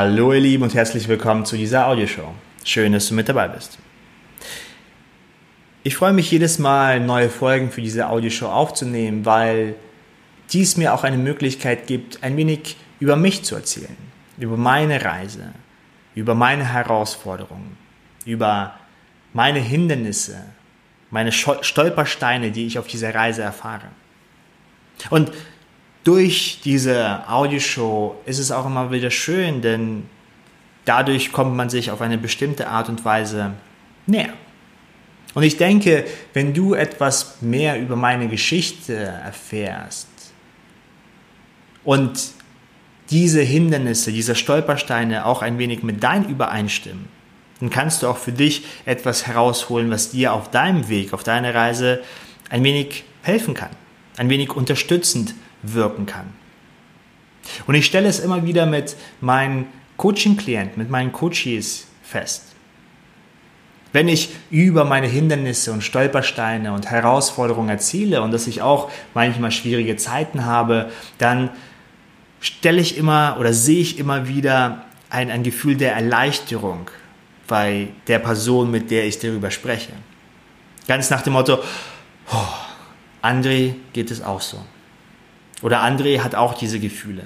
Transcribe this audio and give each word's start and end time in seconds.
Hallo 0.00 0.32
ihr 0.32 0.38
Lieben 0.38 0.62
und 0.62 0.74
herzlich 0.74 1.08
willkommen 1.08 1.44
zu 1.44 1.56
dieser 1.56 1.88
Audioshow. 1.88 2.32
Schön, 2.62 2.92
dass 2.92 3.08
du 3.08 3.14
mit 3.14 3.28
dabei 3.28 3.48
bist. 3.48 3.80
Ich 5.82 5.96
freue 5.96 6.12
mich 6.12 6.30
jedes 6.30 6.60
Mal, 6.60 7.00
neue 7.00 7.28
Folgen 7.28 7.72
für 7.72 7.80
diese 7.80 8.08
Audioshow 8.08 8.46
aufzunehmen, 8.46 9.26
weil 9.26 9.74
dies 10.52 10.76
mir 10.76 10.94
auch 10.94 11.02
eine 11.02 11.18
Möglichkeit 11.18 11.88
gibt, 11.88 12.22
ein 12.22 12.36
wenig 12.36 12.76
über 13.00 13.16
mich 13.16 13.42
zu 13.42 13.56
erzählen, 13.56 13.96
über 14.38 14.56
meine 14.56 15.04
Reise, 15.04 15.52
über 16.14 16.36
meine 16.36 16.72
Herausforderungen, 16.72 17.76
über 18.24 18.74
meine 19.32 19.58
Hindernisse, 19.58 20.44
meine 21.10 21.32
Stolpersteine, 21.32 22.52
die 22.52 22.68
ich 22.68 22.78
auf 22.78 22.86
dieser 22.86 23.16
Reise 23.16 23.42
erfahre. 23.42 23.88
Und 25.10 25.32
durch 26.08 26.60
diese 26.64 27.28
Audioshow 27.28 28.16
ist 28.24 28.38
es 28.38 28.50
auch 28.50 28.64
immer 28.64 28.90
wieder 28.90 29.10
schön, 29.10 29.60
denn 29.60 30.04
dadurch 30.86 31.32
kommt 31.32 31.54
man 31.54 31.68
sich 31.68 31.90
auf 31.90 32.00
eine 32.00 32.16
bestimmte 32.16 32.68
Art 32.68 32.88
und 32.88 33.04
Weise 33.04 33.52
näher. 34.06 34.32
Und 35.34 35.42
ich 35.42 35.58
denke, 35.58 36.06
wenn 36.32 36.54
du 36.54 36.72
etwas 36.72 37.42
mehr 37.42 37.78
über 37.78 37.94
meine 37.94 38.28
Geschichte 38.28 38.94
erfährst 38.94 40.08
und 41.84 42.18
diese 43.10 43.42
Hindernisse, 43.42 44.10
diese 44.10 44.34
Stolpersteine 44.34 45.26
auch 45.26 45.42
ein 45.42 45.58
wenig 45.58 45.82
mit 45.82 46.02
deinen 46.02 46.26
übereinstimmen, 46.26 47.04
dann 47.60 47.68
kannst 47.68 48.02
du 48.02 48.06
auch 48.06 48.16
für 48.16 48.32
dich 48.32 48.64
etwas 48.86 49.26
herausholen, 49.26 49.90
was 49.90 50.12
dir 50.12 50.32
auf 50.32 50.50
deinem 50.50 50.88
Weg, 50.88 51.12
auf 51.12 51.22
deiner 51.22 51.54
Reise 51.54 52.00
ein 52.48 52.64
wenig 52.64 53.04
helfen 53.20 53.52
kann, 53.52 53.72
ein 54.16 54.30
wenig 54.30 54.56
unterstützend 54.56 55.34
wirken 55.62 56.06
kann. 56.06 56.32
Und 57.66 57.74
ich 57.74 57.86
stelle 57.86 58.08
es 58.08 58.20
immer 58.20 58.44
wieder 58.44 58.66
mit 58.66 58.96
meinen 59.20 59.66
Coaching-Klienten, 59.96 60.78
mit 60.78 60.90
meinen 60.90 61.12
Coaches 61.12 61.86
fest. 62.02 62.44
Wenn 63.92 64.08
ich 64.08 64.30
über 64.50 64.84
meine 64.84 65.06
Hindernisse 65.06 65.72
und 65.72 65.82
Stolpersteine 65.82 66.72
und 66.72 66.90
Herausforderungen 66.90 67.70
erzähle 67.70 68.20
und 68.20 68.32
dass 68.32 68.46
ich 68.46 68.60
auch 68.60 68.90
manchmal 69.14 69.50
schwierige 69.50 69.96
Zeiten 69.96 70.44
habe, 70.44 70.90
dann 71.16 71.50
stelle 72.40 72.80
ich 72.80 72.98
immer 72.98 73.36
oder 73.40 73.52
sehe 73.52 73.80
ich 73.80 73.98
immer 73.98 74.28
wieder 74.28 74.84
ein, 75.10 75.30
ein 75.30 75.42
Gefühl 75.42 75.76
der 75.76 75.94
Erleichterung 75.94 76.90
bei 77.46 77.88
der 78.06 78.18
Person, 78.18 78.70
mit 78.70 78.90
der 78.90 79.06
ich 79.06 79.18
darüber 79.18 79.50
spreche. 79.50 79.92
Ganz 80.86 81.08
nach 81.08 81.22
dem 81.22 81.32
Motto, 81.32 81.58
oh, 82.30 82.36
André 83.22 83.74
geht 83.94 84.10
es 84.10 84.22
auch 84.22 84.40
so. 84.40 84.58
Oder 85.62 85.82
André 85.82 86.20
hat 86.20 86.34
auch 86.34 86.54
diese 86.54 86.78
Gefühle. 86.78 87.24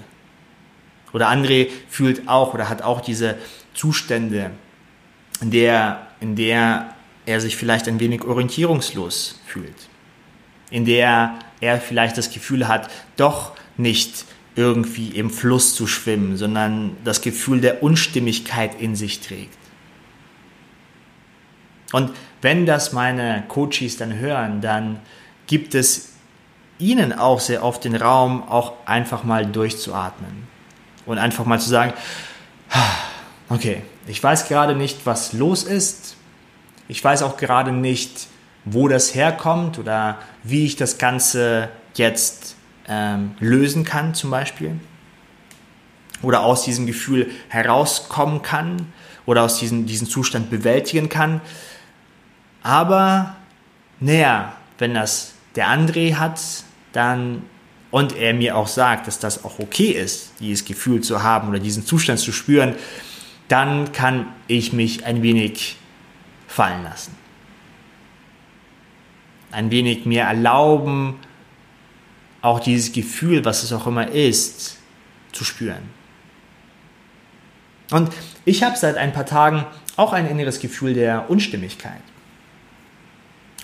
Oder 1.13 1.31
André 1.31 1.69
fühlt 1.89 2.29
auch 2.29 2.55
oder 2.55 2.69
hat 2.69 2.83
auch 2.83 3.01
diese 3.01 3.37
Zustände, 3.75 4.51
in 5.41 5.51
der, 5.51 6.07
in 6.21 6.37
der 6.37 6.95
er 7.27 7.41
sich 7.41 7.57
vielleicht 7.57 7.89
ein 7.89 8.01
wenig 8.01 8.25
orientierungslos 8.25 9.41
fühlt. 9.47 9.89
In 10.71 10.85
der 10.85 11.39
er 11.61 11.81
vielleicht 11.81 12.17
das 12.17 12.31
Gefühl 12.31 12.69
hat, 12.69 12.91
doch 13.17 13.53
nicht 13.77 14.25
irgendwie 14.57 15.09
im 15.09 15.31
Fluss 15.31 15.75
zu 15.75 15.87
schwimmen, 15.87 16.37
sondern 16.37 16.97
das 17.05 17.21
Gefühl 17.21 17.61
der 17.61 17.83
Unstimmigkeit 17.83 18.81
in 18.81 18.97
sich 18.97 19.21
trägt. 19.21 19.57
Und 21.93 22.11
wenn 22.41 22.67
das 22.67 22.93
meine 22.93 23.45
Coaches 23.49 23.97
dann 23.97 24.19
hören, 24.19 24.61
dann 24.61 25.01
gibt 25.47 25.75
es 25.75 26.12
ihnen 26.83 27.13
auch 27.13 27.41
sehr 27.41 27.65
oft 27.65 27.85
den 27.85 27.97
Raum, 27.97 28.43
auch 28.49 28.73
einfach 28.85 29.25
mal 29.25 29.47
durchzuatmen. 29.47 30.49
Und 31.07 31.19
einfach 31.19 31.45
mal 31.45 31.59
zu 31.59 31.69
sagen, 31.69 31.93
okay, 33.49 33.83
ich 34.07 34.23
weiß 34.23 34.49
gerade 34.49 34.75
nicht, 34.75 35.07
was 35.07 35.33
los 35.33 35.63
ist. 35.63 36.17
Ich 36.89 37.03
weiß 37.03 37.23
auch 37.23 37.37
gerade 37.37 37.73
nicht, 37.73 38.27
wo 38.65 38.89
das 38.89 39.15
herkommt 39.15 39.79
oder 39.79 40.19
wie 40.43 40.67
ich 40.67 40.77
das 40.77 40.99
Ganze 40.99 41.69
jetzt 41.95 42.57
ähm, 42.89 43.35
lösen 43.39 43.85
kann 43.85 44.15
zum 44.15 44.31
Beispiel. 44.31 44.79
Oder 46.23 46.43
aus 46.43 46.65
diesem 46.65 46.87
Gefühl 46.87 47.31
herauskommen 47.49 48.43
kann 48.43 48.93
oder 49.27 49.43
aus 49.43 49.59
diesem, 49.59 49.87
diesem 49.87 50.09
Zustand 50.09 50.51
bewältigen 50.51 51.09
kann. 51.09 51.41
Aber 52.63 53.37
naja, 53.99 54.53
wenn 54.79 54.95
das 54.95 55.35
der 55.57 55.69
André 55.69 56.15
hat, 56.17 56.41
dann 56.93 57.43
und 57.91 58.17
er 58.17 58.33
mir 58.33 58.57
auch 58.57 58.69
sagt, 58.69 59.07
dass 59.07 59.19
das 59.19 59.45
auch 59.45 59.59
okay 59.59 59.91
ist, 59.91 60.33
dieses 60.41 60.65
Gefühl 60.65 61.03
zu 61.03 61.23
haben 61.23 61.49
oder 61.49 61.59
diesen 61.59 61.85
Zustand 61.85 62.19
zu 62.19 62.33
spüren, 62.33 62.75
dann 63.49 63.93
kann 63.93 64.27
ich 64.49 64.73
mich 64.73 65.05
ein 65.05 65.23
wenig 65.23 65.77
fallen 66.47 66.83
lassen. 66.85 67.15
Ein 69.51 69.71
wenig 69.71 70.07
mir 70.07 70.23
erlauben, 70.23 71.17
auch 72.41 72.61
dieses 72.61 72.93
Gefühl, 72.93 73.45
was 73.45 73.63
es 73.63 73.73
auch 73.73 73.87
immer 73.87 74.09
ist, 74.09 74.79
zu 75.33 75.45
spüren. 75.45 75.83
Und 77.91 78.11
ich 78.47 78.63
habe 78.63 78.77
seit 78.77 78.97
ein 78.97 79.13
paar 79.13 79.27
Tagen 79.27 79.67
auch 79.97 80.15
ein 80.15 80.27
inneres 80.27 80.61
Gefühl 80.61 80.95
der 80.95 81.29
Unstimmigkeit. 81.29 82.01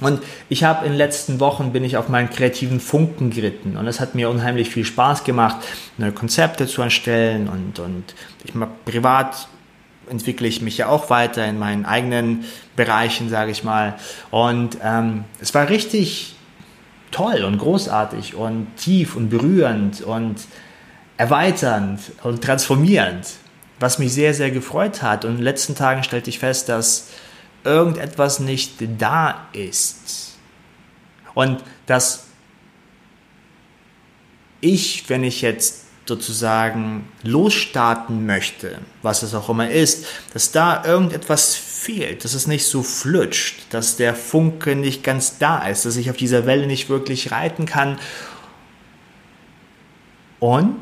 Und 0.01 0.23
ich 0.49 0.65
habe 0.65 0.85
in 0.85 0.93
den 0.93 0.99
letzten 0.99 1.41
Wochen 1.41 1.73
bin 1.73 1.83
ich 1.83 1.97
auf 1.97 2.09
meinen 2.09 2.31
kreativen 2.31 2.79
Funken 2.79 3.31
geritten 3.31 3.77
und 3.77 3.87
es 3.89 3.99
hat 3.99 4.15
mir 4.15 4.31
unheimlich 4.31 4.71
viel 4.71 4.85
Spaß 4.85 5.25
gemacht, 5.25 5.57
neue 5.97 6.13
Konzepte 6.13 6.67
zu 6.67 6.83
erstellen 6.83 7.49
und, 7.49 7.81
und 7.81 8.15
ich 8.45 8.55
mag 8.55 8.85
privat 8.85 9.49
entwickle 10.09 10.49
ich 10.49 10.63
mich 10.63 10.79
ja 10.79 10.89
auch 10.89 11.11
weiter 11.11 11.45
in 11.47 11.59
meinen 11.59 11.85
eigenen 11.85 12.45
Bereichen, 12.77 13.29
sage 13.29 13.51
ich 13.51 13.65
mal. 13.65 13.97
Und 14.31 14.79
ähm, 14.83 15.25
es 15.41 15.55
war 15.55 15.69
richtig 15.69 16.35
toll 17.11 17.45
und 17.45 17.59
großartig 17.59 18.35
und 18.35 18.69
tief 18.77 19.17
und 19.17 19.29
berührend 19.29 20.03
und 20.03 20.37
erweiternd 21.17 22.01
und 22.23 22.43
transformierend, 22.43 23.27
was 23.81 23.99
mich 23.99 24.13
sehr, 24.13 24.35
sehr 24.35 24.51
gefreut 24.51 25.03
hat. 25.03 25.25
Und 25.25 25.33
in 25.33 25.37
den 25.39 25.45
letzten 25.45 25.75
Tagen 25.75 26.05
stellte 26.05 26.31
ich 26.31 26.39
fest, 26.39 26.69
dass 26.69 27.09
irgendetwas 27.69 28.41
nicht 28.41 28.75
da 28.99 29.49
ist. 29.53 30.37
Und 31.34 31.62
dass 31.87 32.25
ich, 34.61 35.09
wenn 35.09 35.23
ich 35.23 35.43
jetzt 35.43 35.84
sozusagen 36.06 37.06
losstarten 37.23 38.25
möchte, 38.25 38.79
was 39.03 39.23
es 39.23 39.34
auch 39.34 39.51
immer 39.51 39.71
ist, 39.71 40.06
dass 40.33 40.51
da 40.51 40.83
irgendetwas 40.84 41.55
fehlt, 41.55 42.25
dass 42.25 42.33
es 42.33 42.47
nicht 42.47 42.65
so 42.65 42.83
flutscht, 42.83 43.67
dass 43.71 43.97
der 43.97 44.15
Funke 44.15 44.75
nicht 44.75 45.05
ganz 45.05 45.39
da 45.39 45.69
ist, 45.69 45.85
dass 45.85 45.97
ich 45.97 46.11
auf 46.11 46.17
dieser 46.17 46.47
Welle 46.47 46.67
nicht 46.67 46.89
wirklich 46.89 47.31
reiten 47.31 47.67
kann. 47.67 47.99
Und 50.41 50.79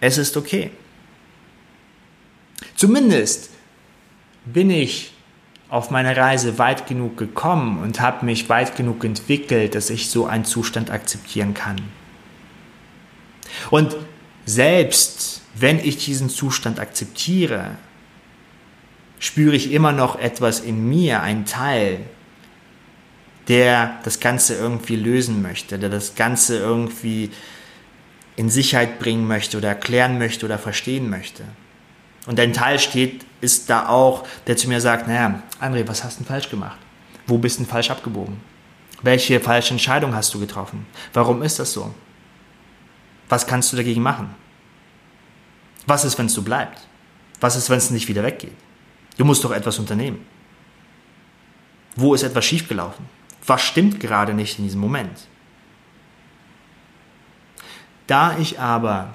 es 0.00 0.18
ist 0.18 0.36
okay. 0.36 0.70
Zumindest 2.76 3.48
bin 4.44 4.70
ich 4.70 5.13
auf 5.74 5.90
meiner 5.90 6.16
Reise 6.16 6.58
weit 6.58 6.86
genug 6.86 7.16
gekommen 7.16 7.82
und 7.82 8.00
habe 8.00 8.24
mich 8.24 8.48
weit 8.48 8.76
genug 8.76 9.02
entwickelt, 9.04 9.74
dass 9.74 9.90
ich 9.90 10.08
so 10.08 10.24
einen 10.24 10.44
Zustand 10.44 10.88
akzeptieren 10.88 11.52
kann. 11.52 11.80
Und 13.70 13.96
selbst 14.46 15.42
wenn 15.56 15.80
ich 15.80 15.96
diesen 15.96 16.28
Zustand 16.28 16.78
akzeptiere, 16.78 17.72
spüre 19.18 19.56
ich 19.56 19.72
immer 19.72 19.90
noch 19.90 20.16
etwas 20.16 20.60
in 20.60 20.88
mir, 20.88 21.22
einen 21.22 21.44
Teil, 21.44 22.00
der 23.48 23.98
das 24.04 24.20
Ganze 24.20 24.54
irgendwie 24.54 24.96
lösen 24.96 25.42
möchte, 25.42 25.80
der 25.80 25.90
das 25.90 26.14
Ganze 26.14 26.56
irgendwie 26.56 27.30
in 28.36 28.48
Sicherheit 28.48 29.00
bringen 29.00 29.26
möchte 29.26 29.58
oder 29.58 29.68
erklären 29.68 30.18
möchte 30.18 30.46
oder 30.46 30.58
verstehen 30.58 31.10
möchte. 31.10 31.42
Und 32.26 32.40
ein 32.40 32.52
Teil 32.52 32.78
steht, 32.78 33.24
ist 33.40 33.68
da 33.68 33.88
auch, 33.88 34.26
der 34.46 34.56
zu 34.56 34.68
mir 34.68 34.80
sagt, 34.80 35.06
naja, 35.06 35.42
André, 35.60 35.86
was 35.86 36.02
hast 36.02 36.18
du 36.18 36.22
denn 36.22 36.28
falsch 36.28 36.48
gemacht? 36.48 36.78
Wo 37.26 37.38
bist 37.38 37.58
du 37.58 37.64
denn 37.64 37.70
falsch 37.70 37.90
abgebogen? 37.90 38.40
Welche 39.02 39.40
falsche 39.40 39.72
Entscheidung 39.72 40.14
hast 40.14 40.32
du 40.32 40.40
getroffen? 40.40 40.86
Warum 41.12 41.42
ist 41.42 41.58
das 41.58 41.72
so? 41.72 41.94
Was 43.28 43.46
kannst 43.46 43.72
du 43.72 43.76
dagegen 43.76 44.02
machen? 44.02 44.34
Was 45.86 46.04
ist, 46.04 46.18
wenn 46.18 46.26
es 46.26 46.34
so 46.34 46.42
bleibt? 46.42 46.80
Was 47.40 47.56
ist, 47.56 47.68
wenn 47.68 47.76
es 47.76 47.90
nicht 47.90 48.08
wieder 48.08 48.22
weggeht? 48.22 48.56
Du 49.18 49.24
musst 49.24 49.44
doch 49.44 49.52
etwas 49.52 49.78
unternehmen. 49.78 50.24
Wo 51.96 52.14
ist 52.14 52.22
etwas 52.22 52.44
schiefgelaufen? 52.46 53.04
Was 53.46 53.62
stimmt 53.62 54.00
gerade 54.00 54.32
nicht 54.32 54.58
in 54.58 54.64
diesem 54.64 54.80
Moment? 54.80 55.28
Da 58.06 58.36
ich 58.38 58.58
aber 58.58 59.14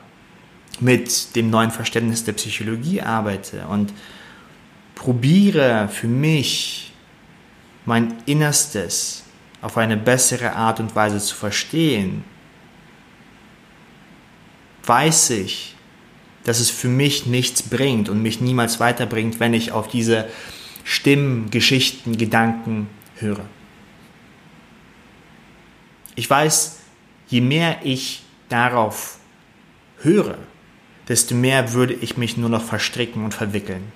mit 0.82 1.36
dem 1.36 1.50
neuen 1.50 1.72
Verständnis 1.72 2.24
der 2.24 2.34
Psychologie 2.34 3.02
arbeite 3.02 3.68
und 3.68 3.94
probiere 4.96 5.90
für 5.90 6.08
mich 6.08 6.92
mein 7.86 8.16
Innerstes 8.26 9.24
auf 9.62 9.78
eine 9.78 9.98
bessere 9.98 10.54
Art 10.54 10.80
und 10.80 10.96
Weise 10.96 11.20
zu 11.20 11.36
verstehen, 11.36 12.24
weiß 14.84 15.32
ich, 15.32 15.76
dass 16.44 16.60
es 16.60 16.70
für 16.70 16.88
mich 16.88 17.26
nichts 17.26 17.64
bringt 17.64 18.10
und 18.10 18.22
mich 18.22 18.42
niemals 18.42 18.80
weiterbringt, 18.80 19.40
wenn 19.40 19.54
ich 19.54 19.72
auf 19.72 19.88
diese 19.88 20.28
Stimmen, 20.84 21.52
Geschichten, 21.52 22.18
Gedanken 22.18 22.90
höre. 23.18 23.46
Ich 26.16 26.30
weiß, 26.30 26.80
je 27.28 27.42
mehr 27.42 27.80
ich 27.84 28.24
darauf 28.50 29.20
höre, 30.02 30.38
desto 31.10 31.36
mehr 31.36 31.74
würde 31.74 31.94
ich 31.94 32.18
mich 32.18 32.38
nur 32.38 32.50
noch 32.50 32.64
verstricken 32.64 33.26
und 33.26 33.34
verwickeln. 33.34 33.92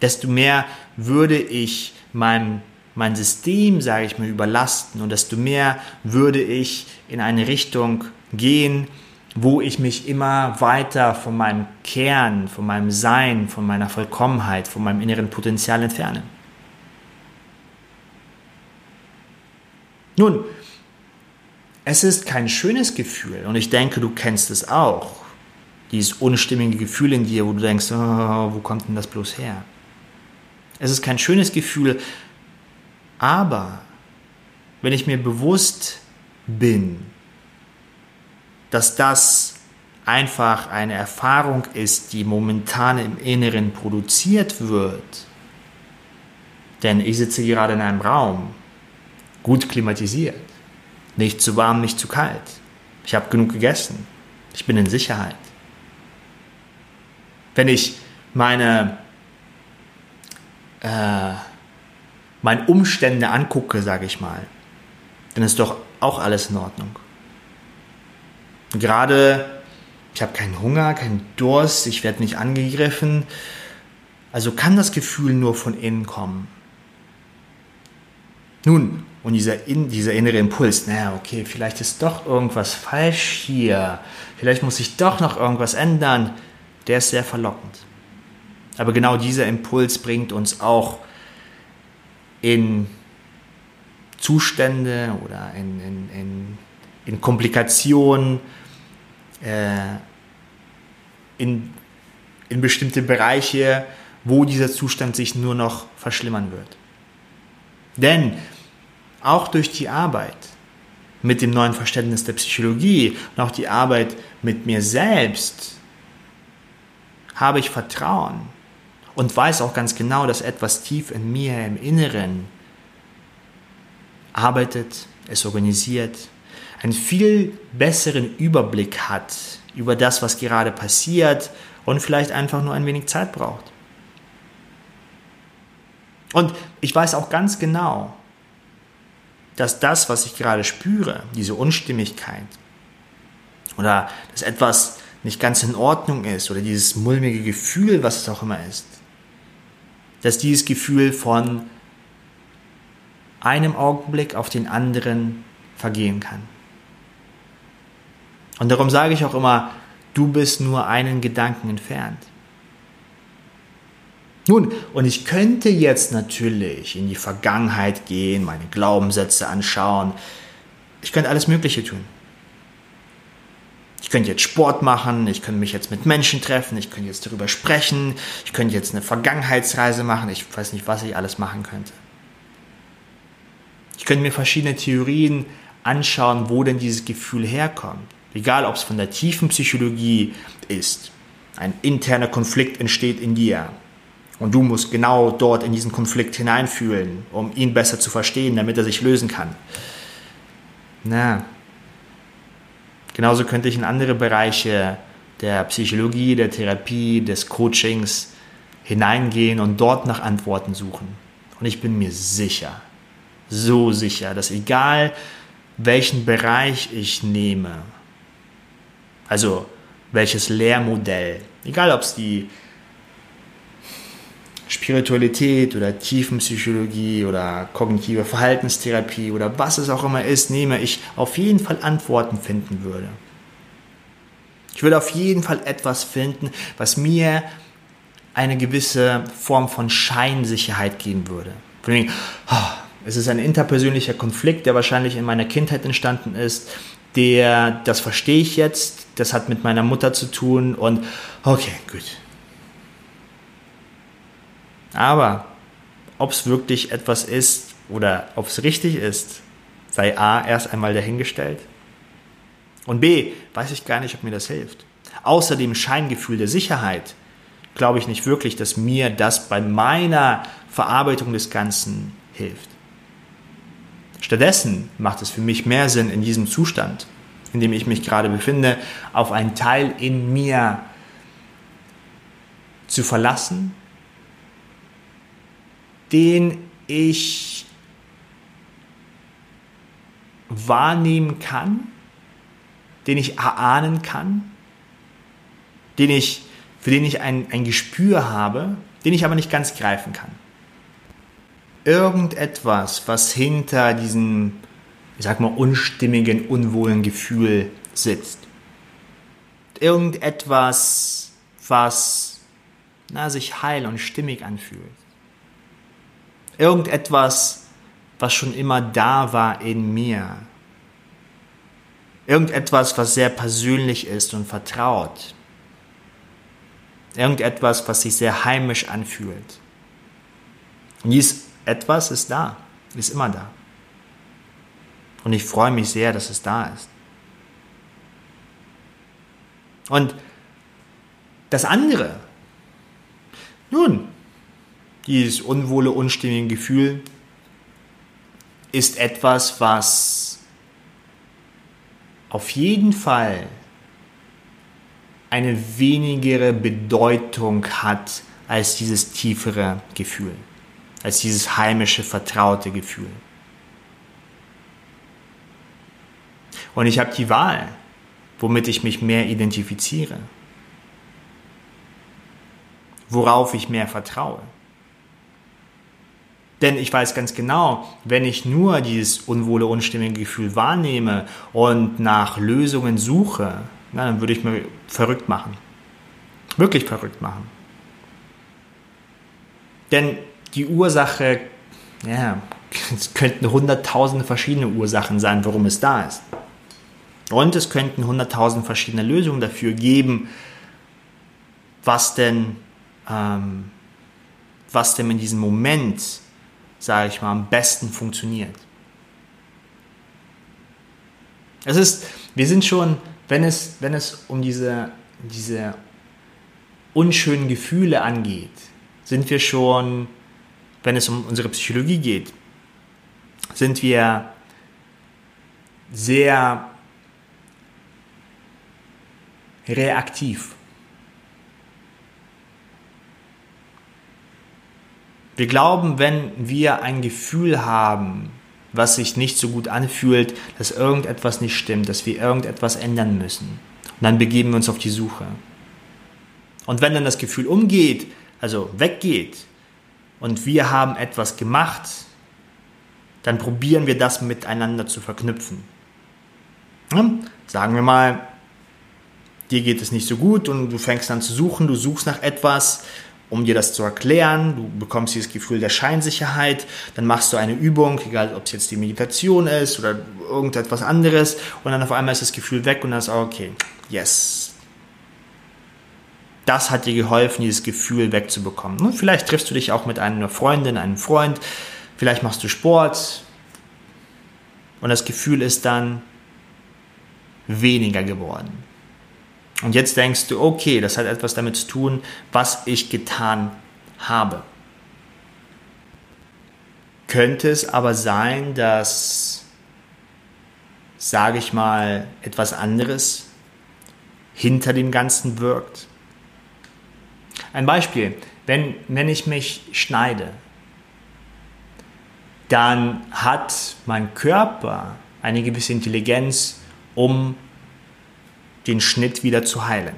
Desto 0.00 0.28
mehr 0.28 0.64
würde 0.96 1.38
ich 1.38 1.94
mein, 2.12 2.62
mein 2.94 3.14
System, 3.14 3.80
sage 3.80 4.06
ich 4.06 4.18
mal, 4.18 4.26
überlasten 4.26 5.02
und 5.02 5.10
desto 5.10 5.36
mehr 5.36 5.78
würde 6.02 6.42
ich 6.42 6.86
in 7.08 7.20
eine 7.20 7.46
Richtung 7.46 8.04
gehen, 8.32 8.88
wo 9.34 9.60
ich 9.60 9.78
mich 9.78 10.08
immer 10.08 10.58
weiter 10.60 11.14
von 11.14 11.36
meinem 11.36 11.66
Kern, 11.84 12.48
von 12.48 12.64
meinem 12.64 12.90
Sein, 12.90 13.48
von 13.48 13.66
meiner 13.66 13.90
Vollkommenheit, 13.90 14.66
von 14.66 14.82
meinem 14.82 15.02
inneren 15.02 15.28
Potenzial 15.28 15.82
entferne. 15.82 16.22
Nun, 20.16 20.44
es 21.84 22.02
ist 22.02 22.24
kein 22.24 22.48
schönes 22.48 22.94
Gefühl 22.94 23.44
und 23.46 23.54
ich 23.54 23.68
denke, 23.68 24.00
du 24.00 24.10
kennst 24.10 24.50
es 24.50 24.68
auch. 24.68 25.25
Dieses 25.92 26.14
unstimmige 26.14 26.76
Gefühl 26.76 27.12
in 27.12 27.24
dir, 27.24 27.46
wo 27.46 27.52
du 27.52 27.60
denkst, 27.60 27.92
oh, 27.92 28.52
wo 28.52 28.60
kommt 28.60 28.88
denn 28.88 28.94
das 28.94 29.06
bloß 29.06 29.38
her? 29.38 29.64
Es 30.78 30.90
ist 30.90 31.02
kein 31.02 31.18
schönes 31.18 31.52
Gefühl, 31.52 32.00
aber 33.18 33.80
wenn 34.82 34.92
ich 34.92 35.06
mir 35.06 35.16
bewusst 35.16 36.00
bin, 36.46 36.98
dass 38.70 38.96
das 38.96 39.54
einfach 40.04 40.68
eine 40.70 40.94
Erfahrung 40.94 41.64
ist, 41.74 42.12
die 42.12 42.24
momentan 42.24 42.98
im 42.98 43.18
Inneren 43.18 43.72
produziert 43.72 44.60
wird, 44.60 45.26
denn 46.82 47.00
ich 47.00 47.16
sitze 47.16 47.44
gerade 47.44 47.72
in 47.72 47.80
einem 47.80 48.00
Raum, 48.00 48.50
gut 49.42 49.68
klimatisiert, 49.68 50.36
nicht 51.16 51.40
zu 51.40 51.56
warm, 51.56 51.80
nicht 51.80 51.98
zu 51.98 52.06
kalt. 52.06 52.42
Ich 53.04 53.14
habe 53.14 53.30
genug 53.30 53.52
gegessen. 53.52 54.06
Ich 54.54 54.64
bin 54.66 54.76
in 54.76 54.86
Sicherheit. 54.86 55.36
Wenn 57.56 57.68
ich 57.68 57.96
meine, 58.34 58.98
äh, 60.82 61.32
meine 62.42 62.66
Umstände 62.66 63.30
angucke, 63.30 63.82
sage 63.82 64.06
ich 64.06 64.20
mal, 64.20 64.40
dann 65.34 65.42
ist 65.42 65.58
doch 65.58 65.78
auch 65.98 66.18
alles 66.20 66.50
in 66.50 66.58
Ordnung. 66.58 66.90
Gerade, 68.72 69.62
ich 70.14 70.22
habe 70.22 70.32
keinen 70.32 70.60
Hunger, 70.60 70.94
keinen 70.94 71.26
Durst, 71.36 71.86
ich 71.86 72.04
werde 72.04 72.22
nicht 72.22 72.36
angegriffen. 72.36 73.24
Also 74.32 74.52
kann 74.52 74.76
das 74.76 74.92
Gefühl 74.92 75.32
nur 75.32 75.54
von 75.54 75.78
innen 75.80 76.06
kommen. 76.06 76.48
Nun, 78.66 79.04
und 79.22 79.32
dieser, 79.32 79.66
in, 79.66 79.88
dieser 79.88 80.12
innere 80.12 80.36
Impuls, 80.36 80.86
naja, 80.86 81.14
okay, 81.16 81.44
vielleicht 81.46 81.80
ist 81.80 82.02
doch 82.02 82.26
irgendwas 82.26 82.74
falsch 82.74 83.44
hier, 83.46 84.00
vielleicht 84.36 84.62
muss 84.62 84.78
ich 84.78 84.96
doch 84.96 85.20
noch 85.20 85.38
irgendwas 85.38 85.74
ändern, 85.74 86.32
der 86.86 86.98
ist 86.98 87.10
sehr 87.10 87.24
verlockend. 87.24 87.78
Aber 88.78 88.92
genau 88.92 89.16
dieser 89.16 89.46
Impuls 89.46 89.98
bringt 89.98 90.32
uns 90.32 90.60
auch 90.60 90.98
in 92.42 92.86
Zustände 94.18 95.16
oder 95.24 95.52
in, 95.56 95.80
in, 95.80 96.10
in, 96.10 96.58
in 97.06 97.20
Komplikationen, 97.20 98.40
äh, 99.42 99.96
in, 101.38 101.72
in 102.48 102.60
bestimmte 102.60 103.02
Bereiche, 103.02 103.86
wo 104.24 104.44
dieser 104.44 104.70
Zustand 104.70 105.16
sich 105.16 105.34
nur 105.34 105.54
noch 105.54 105.86
verschlimmern 105.96 106.50
wird. 106.50 106.76
Denn 107.96 108.34
auch 109.22 109.48
durch 109.48 109.70
die 109.70 109.88
Arbeit 109.88 110.36
mit 111.22 111.42
dem 111.42 111.50
neuen 111.50 111.72
Verständnis 111.72 112.24
der 112.24 112.34
Psychologie 112.34 113.16
und 113.34 113.42
auch 113.42 113.50
die 113.50 113.68
Arbeit 113.68 114.16
mit 114.42 114.66
mir 114.66 114.82
selbst 114.82 115.75
habe 117.36 117.60
ich 117.60 117.70
Vertrauen 117.70 118.40
und 119.14 119.34
weiß 119.34 119.62
auch 119.62 119.74
ganz 119.74 119.94
genau, 119.94 120.26
dass 120.26 120.40
etwas 120.40 120.82
tief 120.82 121.10
in 121.10 121.32
mir 121.32 121.64
im 121.64 121.80
Inneren 121.80 122.46
arbeitet, 124.32 125.06
es 125.28 125.46
organisiert, 125.46 126.16
einen 126.82 126.92
viel 126.92 127.58
besseren 127.72 128.36
Überblick 128.36 128.98
hat 129.08 129.34
über 129.74 129.96
das, 129.96 130.22
was 130.22 130.38
gerade 130.38 130.70
passiert 130.70 131.50
und 131.84 132.00
vielleicht 132.00 132.32
einfach 132.32 132.62
nur 132.62 132.74
ein 132.74 132.86
wenig 132.86 133.06
Zeit 133.06 133.32
braucht. 133.32 133.64
Und 136.32 136.54
ich 136.80 136.94
weiß 136.94 137.14
auch 137.14 137.30
ganz 137.30 137.58
genau, 137.58 138.14
dass 139.56 139.80
das, 139.80 140.08
was 140.08 140.26
ich 140.26 140.36
gerade 140.36 140.64
spüre, 140.64 141.22
diese 141.34 141.54
Unstimmigkeit 141.54 142.44
oder 143.78 144.10
dass 144.32 144.42
etwas 144.42 144.98
nicht 145.26 145.40
ganz 145.40 145.64
in 145.64 145.74
Ordnung 145.74 146.24
ist 146.24 146.52
oder 146.52 146.60
dieses 146.60 146.94
mulmige 146.94 147.42
Gefühl, 147.42 148.04
was 148.04 148.22
es 148.22 148.28
auch 148.28 148.42
immer 148.42 148.64
ist, 148.64 148.86
dass 150.22 150.38
dieses 150.38 150.64
Gefühl 150.64 151.12
von 151.12 151.62
einem 153.40 153.74
Augenblick 153.74 154.36
auf 154.36 154.50
den 154.50 154.68
anderen 154.68 155.44
vergehen 155.76 156.20
kann. 156.20 156.42
Und 158.60 158.70
darum 158.70 158.88
sage 158.88 159.14
ich 159.14 159.24
auch 159.24 159.34
immer, 159.34 159.72
du 160.14 160.28
bist 160.28 160.60
nur 160.60 160.86
einen 160.86 161.20
Gedanken 161.20 161.70
entfernt. 161.70 162.18
Nun, 164.46 164.72
und 164.94 165.06
ich 165.06 165.24
könnte 165.24 165.68
jetzt 165.68 166.12
natürlich 166.12 166.94
in 166.94 167.08
die 167.08 167.16
Vergangenheit 167.16 168.06
gehen, 168.06 168.44
meine 168.44 168.66
Glaubenssätze 168.70 169.48
anschauen. 169.48 170.12
Ich 171.02 171.10
könnte 171.10 171.28
alles 171.28 171.48
Mögliche 171.48 171.82
tun. 171.82 172.04
Ich 174.06 174.10
könnte 174.10 174.28
jetzt 174.28 174.42
Sport 174.42 174.82
machen, 174.82 175.26
ich 175.26 175.42
könnte 175.42 175.58
mich 175.58 175.72
jetzt 175.72 175.90
mit 175.90 176.06
Menschen 176.06 176.40
treffen, 176.40 176.78
ich 176.78 176.92
könnte 176.92 177.08
jetzt 177.08 177.26
darüber 177.26 177.48
sprechen, 177.48 178.14
ich 178.44 178.52
könnte 178.52 178.72
jetzt 178.72 178.92
eine 178.92 179.02
Vergangenheitsreise 179.02 180.04
machen, 180.04 180.28
ich 180.28 180.46
weiß 180.56 180.74
nicht, 180.74 180.86
was 180.86 181.02
ich 181.02 181.16
alles 181.16 181.38
machen 181.38 181.64
könnte. 181.64 181.92
Ich 183.98 184.04
könnte 184.04 184.22
mir 184.22 184.30
verschiedene 184.30 184.76
Theorien 184.76 185.44
anschauen, 185.82 186.48
wo 186.48 186.62
denn 186.62 186.78
dieses 186.78 187.04
Gefühl 187.04 187.44
herkommt. 187.44 188.06
Egal, 188.32 188.64
ob 188.64 188.76
es 188.76 188.84
von 188.84 188.96
der 188.96 189.10
tiefen 189.10 189.48
Psychologie 189.48 190.34
ist. 190.68 191.10
Ein 191.56 191.72
interner 191.82 192.28
Konflikt 192.28 192.80
entsteht 192.80 193.18
in 193.18 193.34
dir. 193.34 193.70
Und 194.38 194.54
du 194.54 194.62
musst 194.62 194.92
genau 194.92 195.32
dort 195.32 195.64
in 195.64 195.72
diesen 195.72 195.90
Konflikt 195.90 196.36
hineinfühlen, 196.36 197.26
um 197.32 197.50
ihn 197.56 197.74
besser 197.74 197.98
zu 197.98 198.10
verstehen, 198.10 198.54
damit 198.54 198.78
er 198.78 198.84
sich 198.84 199.00
lösen 199.00 199.26
kann. 199.26 199.56
Na, 201.02 201.44
genauso 203.16 203.44
könnte 203.44 203.68
ich 203.68 203.76
in 203.76 203.84
andere 203.84 204.14
Bereiche 204.14 204.98
der 205.40 205.64
Psychologie, 205.64 206.36
der 206.36 206.50
Therapie, 206.50 207.22
des 207.22 207.48
Coachings 207.48 208.34
hineingehen 208.84 209.58
und 209.58 209.80
dort 209.80 210.06
nach 210.06 210.20
Antworten 210.20 210.74
suchen. 210.74 211.08
Und 211.58 211.66
ich 211.66 211.80
bin 211.80 211.98
mir 211.98 212.12
sicher, 212.12 212.82
so 213.48 213.90
sicher, 213.90 214.34
dass 214.34 214.50
egal 214.50 215.12
welchen 215.78 216.26
Bereich 216.26 216.90
ich 216.92 217.22
nehme, 217.22 217.78
also 219.28 219.66
welches 220.12 220.50
Lehrmodell, 220.50 221.40
egal 221.64 221.90
ob 221.92 222.02
es 222.02 222.14
die 222.14 222.50
Spiritualität 224.68 225.76
oder 225.76 225.98
Tiefenpsychologie 225.98 227.24
oder 227.24 227.68
kognitive 227.72 228.24
Verhaltenstherapie 228.24 229.30
oder 229.30 229.58
was 229.58 229.78
es 229.78 229.90
auch 229.90 230.04
immer 230.04 230.24
ist, 230.24 230.50
nehme, 230.50 230.80
ich 230.80 231.00
auf 231.14 231.38
jeden 231.38 231.60
Fall 231.60 231.78
Antworten 231.82 232.38
finden 232.38 232.82
würde. 232.82 233.08
Ich 234.74 234.82
würde 234.82 234.98
auf 234.98 235.10
jeden 235.10 235.42
Fall 235.42 235.60
etwas 235.64 236.04
finden, 236.04 236.50
was 236.76 236.96
mir 236.96 237.42
eine 238.34 238.56
gewisse 238.56 239.24
Form 239.38 239.68
von 239.68 239.88
Scheinsicherheit 239.88 240.98
geben 240.98 241.28
würde. 241.28 241.52
Es 243.06 243.16
ist 243.16 243.28
ein 243.28 243.38
interpersönlicher 243.38 244.14
Konflikt, 244.14 244.66
der 244.66 244.74
wahrscheinlich 244.74 245.16
in 245.16 245.24
meiner 245.24 245.44
Kindheit 245.44 245.84
entstanden 245.84 246.34
ist 246.34 246.68
der, 247.16 247.80
das 247.84 248.00
verstehe 248.00 248.40
ich 248.40 248.56
jetzt, 248.56 249.06
das 249.16 249.32
hat 249.32 249.48
mit 249.48 249.64
meiner 249.64 249.82
Mutter 249.82 250.12
zu 250.12 250.26
tun 250.26 250.74
und 250.74 251.04
okay, 251.42 251.72
gut. 251.90 252.02
Aber 254.96 255.44
ob 256.18 256.32
es 256.32 256.46
wirklich 256.46 256.92
etwas 256.92 257.24
ist 257.24 257.74
oder 257.88 258.28
ob 258.34 258.48
es 258.48 258.62
richtig 258.62 258.96
ist, 258.96 259.40
sei 259.90 260.18
A 260.18 260.46
erst 260.46 260.72
einmal 260.72 260.94
dahingestellt. 260.94 261.60
Und 262.86 263.00
B, 263.00 263.32
weiß 263.54 263.72
ich 263.72 263.84
gar 263.84 264.00
nicht, 264.00 264.14
ob 264.14 264.22
mir 264.22 264.30
das 264.30 264.46
hilft. 264.46 264.84
Außer 265.22 265.56
dem 265.56 265.74
Scheingefühl 265.74 266.38
der 266.38 266.48
Sicherheit 266.48 267.14
glaube 267.74 267.98
ich 267.98 268.08
nicht 268.08 268.26
wirklich, 268.26 268.56
dass 268.56 268.76
mir 268.76 269.10
das 269.10 269.48
bei 269.48 269.60
meiner 269.60 270.42
Verarbeitung 270.70 271.32
des 271.32 271.50
Ganzen 271.50 272.12
hilft. 272.32 272.70
Stattdessen 274.20 274.88
macht 274.98 275.20
es 275.22 275.30
für 275.30 275.40
mich 275.40 275.66
mehr 275.66 275.88
Sinn, 275.88 276.10
in 276.10 276.22
diesem 276.22 276.46
Zustand 276.46 277.06
in 277.56 277.60
dem 277.60 277.72
ich 277.72 277.86
mich 277.86 278.02
gerade 278.02 278.28
befinde, 278.28 278.76
auf 279.12 279.32
einen 279.32 279.54
Teil 279.54 279.94
in 279.98 280.32
mir 280.32 280.80
zu 282.86 283.02
verlassen, 283.02 283.74
den 286.12 286.58
ich 286.86 287.66
wahrnehmen 290.48 291.38
kann, 291.38 291.88
den 293.06 293.18
ich 293.18 293.38
erahnen 293.38 294.02
kann, 294.02 294.50
den 295.98 296.10
ich, 296.10 296.42
für 296.80 296.90
den 296.90 297.04
ich 297.04 297.20
ein, 297.20 297.46
ein 297.50 297.64
Gespür 297.64 298.28
habe, 298.28 298.76
den 299.04 299.12
ich 299.12 299.24
aber 299.24 299.34
nicht 299.34 299.50
ganz 299.50 299.76
greifen 299.76 300.12
kann. 300.12 300.30
Irgendetwas, 301.84 303.06
was 303.06 303.32
hinter 303.32 303.94
diesem, 303.94 304.54
ich 305.18 305.24
sag 305.24 305.40
mal, 305.40 305.52
unstimmigen, 305.54 306.46
unwohlen 306.46 307.02
Gefühl 307.02 307.70
sitzt. 307.94 308.40
Irgendetwas, 309.78 311.32
was 311.68 312.40
na, 313.12 313.30
sich 313.30 313.62
heil 313.62 313.86
und 313.86 313.98
stimmig 313.98 314.44
anfühlt. 314.44 314.82
Irgendetwas, 316.58 317.66
was 318.18 318.32
schon 318.32 318.54
immer 318.54 318.80
da 318.80 319.32
war 319.32 319.60
in 319.60 319.92
mir. 319.92 320.36
Irgendetwas, 322.26 322.96
was 322.98 323.14
sehr 323.14 323.28
persönlich 323.28 324.06
ist 324.06 324.34
und 324.34 324.48
vertraut. 324.48 325.34
Irgendetwas, 327.14 327.86
was 327.88 328.02
sich 328.02 328.16
sehr 328.16 328.44
heimisch 328.44 328.88
anfühlt. 328.88 329.60
Und 331.04 331.10
dies 331.10 331.46
etwas 331.64 332.10
ist 332.10 332.30
da, 332.30 332.56
ist 332.94 333.10
immer 333.10 333.28
da. 333.28 333.50
Und 335.24 335.32
ich 335.32 335.44
freue 335.44 335.70
mich 335.70 335.90
sehr, 335.90 336.12
dass 336.12 336.30
es 336.30 336.42
da 336.42 336.66
ist. 336.66 336.88
Und 339.88 340.14
das 341.50 341.64
andere, 341.64 342.18
nun, 343.70 344.08
dieses 345.06 345.40
unwohle, 345.40 345.90
unstimmige 345.90 346.48
Gefühl 346.48 347.02
ist 348.72 348.98
etwas, 348.98 349.60
was 349.60 350.40
auf 352.28 352.50
jeden 352.50 352.92
Fall 352.92 353.46
eine 355.30 355.78
wenigere 355.78 356.52
Bedeutung 356.52 357.66
hat 357.66 358.22
als 358.48 358.76
dieses 358.76 359.12
tiefere 359.12 359.82
Gefühl, 359.94 360.34
als 361.02 361.20
dieses 361.20 361.56
heimische, 361.56 362.02
vertraute 362.02 362.70
Gefühl. 362.70 363.10
Und 366.74 366.86
ich 366.86 366.98
habe 366.98 367.14
die 367.14 367.28
Wahl, 367.28 367.68
womit 368.38 368.68
ich 368.68 368.82
mich 368.82 369.00
mehr 369.02 369.26
identifiziere, 369.26 370.18
worauf 373.08 373.54
ich 373.54 373.68
mehr 373.68 373.88
vertraue. 373.88 374.40
Denn 376.62 376.78
ich 376.78 376.90
weiß 376.90 377.14
ganz 377.14 377.34
genau, 377.34 377.86
wenn 378.04 378.24
ich 378.24 378.46
nur 378.46 378.80
dieses 378.80 379.20
unwohle, 379.20 379.66
unstimmige 379.66 380.20
Gefühl 380.20 380.56
wahrnehme 380.56 381.26
und 381.52 382.00
nach 382.00 382.38
Lösungen 382.38 382.96
suche, 382.96 383.58
na, 383.92 384.06
dann 384.06 384.20
würde 384.20 384.32
ich 384.32 384.42
mir 384.42 384.62
verrückt 384.88 385.28
machen. 385.28 385.56
Wirklich 386.56 386.84
verrückt 386.84 387.20
machen. 387.20 387.46
Denn 389.92 390.18
die 390.54 390.66
Ursache, 390.66 391.40
ja, 392.06 392.40
es 392.94 393.12
könnten 393.12 393.50
hunderttausende 393.50 394.24
verschiedene 394.24 394.68
Ursachen 394.68 395.20
sein, 395.20 395.44
warum 395.44 395.66
es 395.66 395.78
da 395.78 396.02
ist. 396.02 396.22
Und 397.30 397.54
es 397.56 397.70
könnten 397.70 398.06
hunderttausend 398.06 398.64
verschiedene 398.64 399.02
Lösungen 399.02 399.40
dafür 399.40 399.72
geben, 399.72 400.28
was 401.84 402.14
denn, 402.14 402.56
ähm, 403.10 403.70
was 404.72 404.94
denn 404.94 405.10
in 405.10 405.18
diesem 405.18 405.38
Moment 405.38 406.02
sage 406.78 407.08
ich 407.08 407.22
mal, 407.22 407.32
am 407.32 407.48
besten 407.48 407.88
funktioniert. 407.88 408.54
Es 411.64 411.76
ist, 411.76 412.06
wir 412.34 412.46
sind 412.46 412.64
schon, 412.64 412.96
wenn 413.28 413.42
es, 413.42 413.76
wenn 413.80 413.94
es 413.94 414.24
um 414.28 414.40
diese, 414.40 414.92
diese 415.22 415.74
unschönen 416.94 417.48
Gefühle 417.48 418.02
angeht, 418.02 418.50
sind 419.04 419.28
wir 419.28 419.38
schon, 419.38 420.08
wenn 420.82 420.96
es 420.96 421.08
um 421.08 421.24
unsere 421.26 421.48
Psychologie 421.48 421.98
geht, 421.98 422.32
sind 423.54 423.82
wir 423.82 424.32
sehr 425.92 426.70
reaktiv. 429.68 430.54
Wir 435.36 435.46
glauben, 435.46 435.98
wenn 435.98 436.32
wir 436.36 436.82
ein 436.82 437.02
Gefühl 437.02 437.64
haben, 437.64 438.30
was 438.72 438.96
sich 438.96 439.16
nicht 439.16 439.38
so 439.38 439.50
gut 439.50 439.68
anfühlt, 439.68 440.34
dass 440.58 440.70
irgendetwas 440.70 441.40
nicht 441.40 441.56
stimmt, 441.56 441.88
dass 441.88 442.06
wir 442.06 442.20
irgendetwas 442.20 442.76
ändern 442.76 443.18
müssen. 443.18 443.58
Und 443.84 444.02
dann 444.02 444.18
begeben 444.18 444.50
wir 444.50 444.56
uns 444.56 444.68
auf 444.68 444.78
die 444.78 444.90
Suche. 444.90 445.26
Und 446.66 446.80
wenn 446.80 446.94
dann 446.94 447.04
das 447.04 447.18
Gefühl 447.18 447.46
umgeht, 447.46 448.06
also 448.40 448.70
weggeht, 448.76 449.38
und 450.18 450.46
wir 450.46 450.70
haben 450.70 450.96
etwas 450.96 451.36
gemacht, 451.36 451.88
dann 453.22 453.38
probieren 453.38 453.86
wir 453.86 453.98
das 453.98 454.22
miteinander 454.22 454.86
zu 454.86 455.00
verknüpfen. 455.00 455.62
Sagen 457.46 457.74
wir 457.74 457.82
mal, 457.82 458.26
dir 459.50 459.60
geht 459.62 459.82
es 459.82 459.92
nicht 459.92 460.06
so 460.06 460.16
gut 460.16 460.48
und 460.48 460.70
du 460.70 460.78
fängst 460.78 461.10
an 461.10 461.20
zu 461.20 461.32
suchen, 461.32 461.66
du 461.66 461.74
suchst 461.74 462.06
nach 462.06 462.22
etwas, 462.22 462.84
um 463.30 463.44
dir 463.44 463.54
das 463.54 463.72
zu 463.72 463.82
erklären. 463.82 464.54
Du 464.56 464.78
bekommst 464.78 465.14
dieses 465.14 465.32
Gefühl 465.32 465.58
der 465.58 465.68
Scheinsicherheit. 465.68 466.66
Dann 466.94 467.06
machst 467.06 467.32
du 467.32 467.36
eine 467.36 467.52
Übung, 467.52 468.00
egal 468.06 468.34
ob 468.34 468.46
es 468.46 468.52
jetzt 468.52 468.70
die 468.70 468.76
Meditation 468.76 469.46
ist 469.46 469.78
oder 469.78 469.98
irgendetwas 470.28 470.82
anderes. 470.82 471.36
Und 471.64 471.72
dann 471.72 471.82
auf 471.82 471.92
einmal 471.92 472.12
ist 472.12 472.22
das 472.22 472.32
Gefühl 472.32 472.64
weg 472.64 472.84
und 472.84 472.90
dann 472.90 472.98
ist 472.98 473.08
auch 473.08 473.26
okay, 473.26 473.52
yes. 473.88 474.54
Das 476.44 476.70
hat 476.70 476.86
dir 476.86 476.94
geholfen, 476.94 477.42
dieses 477.42 477.64
Gefühl 477.64 478.12
wegzubekommen. 478.12 478.78
Und 478.80 478.92
vielleicht 478.92 479.26
triffst 479.26 479.50
du 479.50 479.54
dich 479.54 479.72
auch 479.72 479.86
mit 479.86 479.98
einer 479.98 480.28
Freundin, 480.28 480.76
einem 480.76 480.96
Freund. 480.96 481.40
Vielleicht 481.96 482.22
machst 482.22 482.44
du 482.44 482.48
Sport. 482.48 483.24
Und 484.80 484.90
das 484.90 485.04
Gefühl 485.04 485.42
ist 485.42 485.64
dann 485.64 486.02
weniger 487.48 488.04
geworden. 488.04 488.65
Und 489.62 489.74
jetzt 489.74 489.96
denkst 489.96 490.28
du, 490.28 490.40
okay, 490.40 490.80
das 490.80 490.98
hat 490.98 491.06
etwas 491.06 491.34
damit 491.34 491.56
zu 491.56 491.66
tun, 491.66 492.02
was 492.32 492.66
ich 492.66 492.90
getan 492.90 493.52
habe. 493.98 494.42
Könnte 497.06 497.48
es 497.48 497.68
aber 497.68 497.94
sein, 497.94 498.54
dass, 498.54 499.44
sage 500.98 501.38
ich 501.38 501.52
mal, 501.52 502.06
etwas 502.22 502.52
anderes 502.52 503.28
hinter 504.34 504.72
dem 504.72 504.90
Ganzen 504.90 505.38
wirkt? 505.38 505.86
Ein 507.52 507.64
Beispiel, 507.64 508.14
wenn, 508.44 508.74
wenn 508.88 509.08
ich 509.08 509.26
mich 509.26 509.62
schneide, 509.72 510.32
dann 512.48 513.02
hat 513.10 513.76
mein 513.86 514.14
Körper 514.14 514.96
eine 515.22 515.42
gewisse 515.42 515.72
Intelligenz, 515.72 516.60
um 516.94 517.36
den 518.66 518.80
Schnitt 518.80 519.22
wieder 519.22 519.44
zu 519.44 519.66
heilen. 519.66 519.96